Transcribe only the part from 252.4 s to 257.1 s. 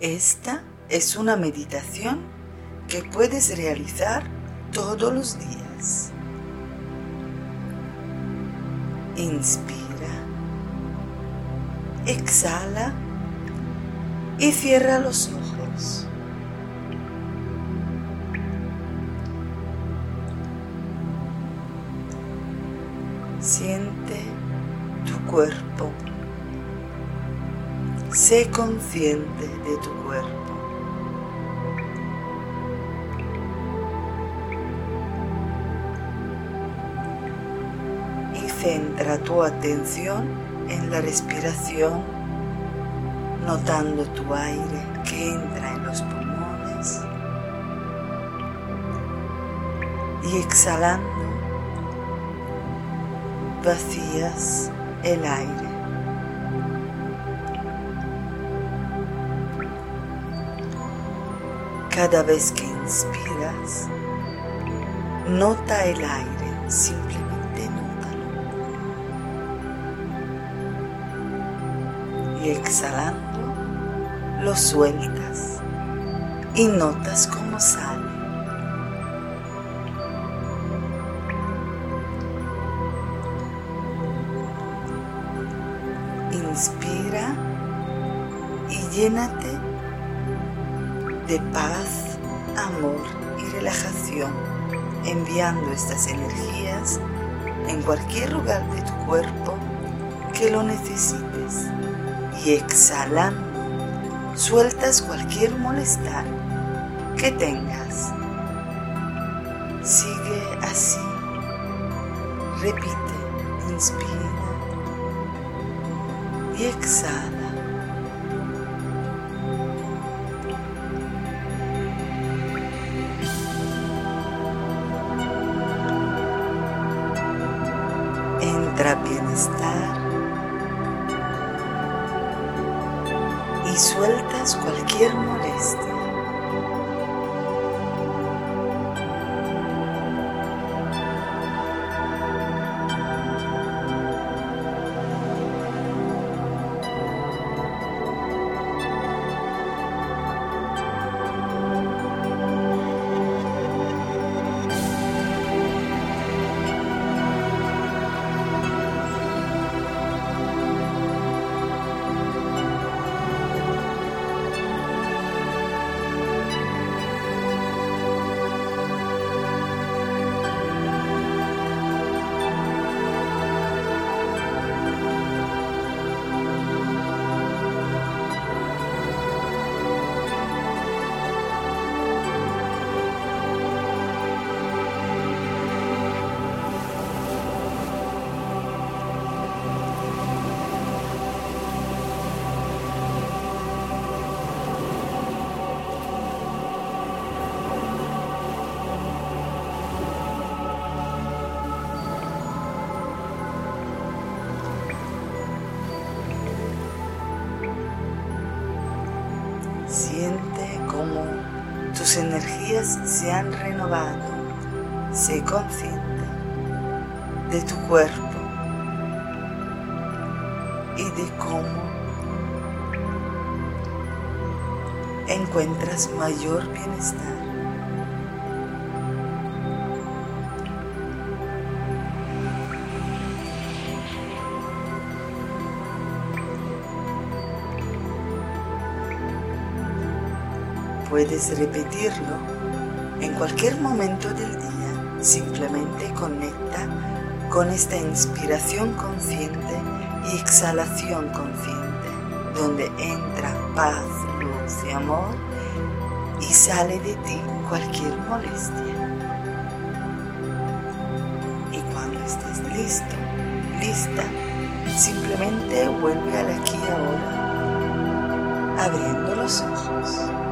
donde entra paz, luz y amor y sale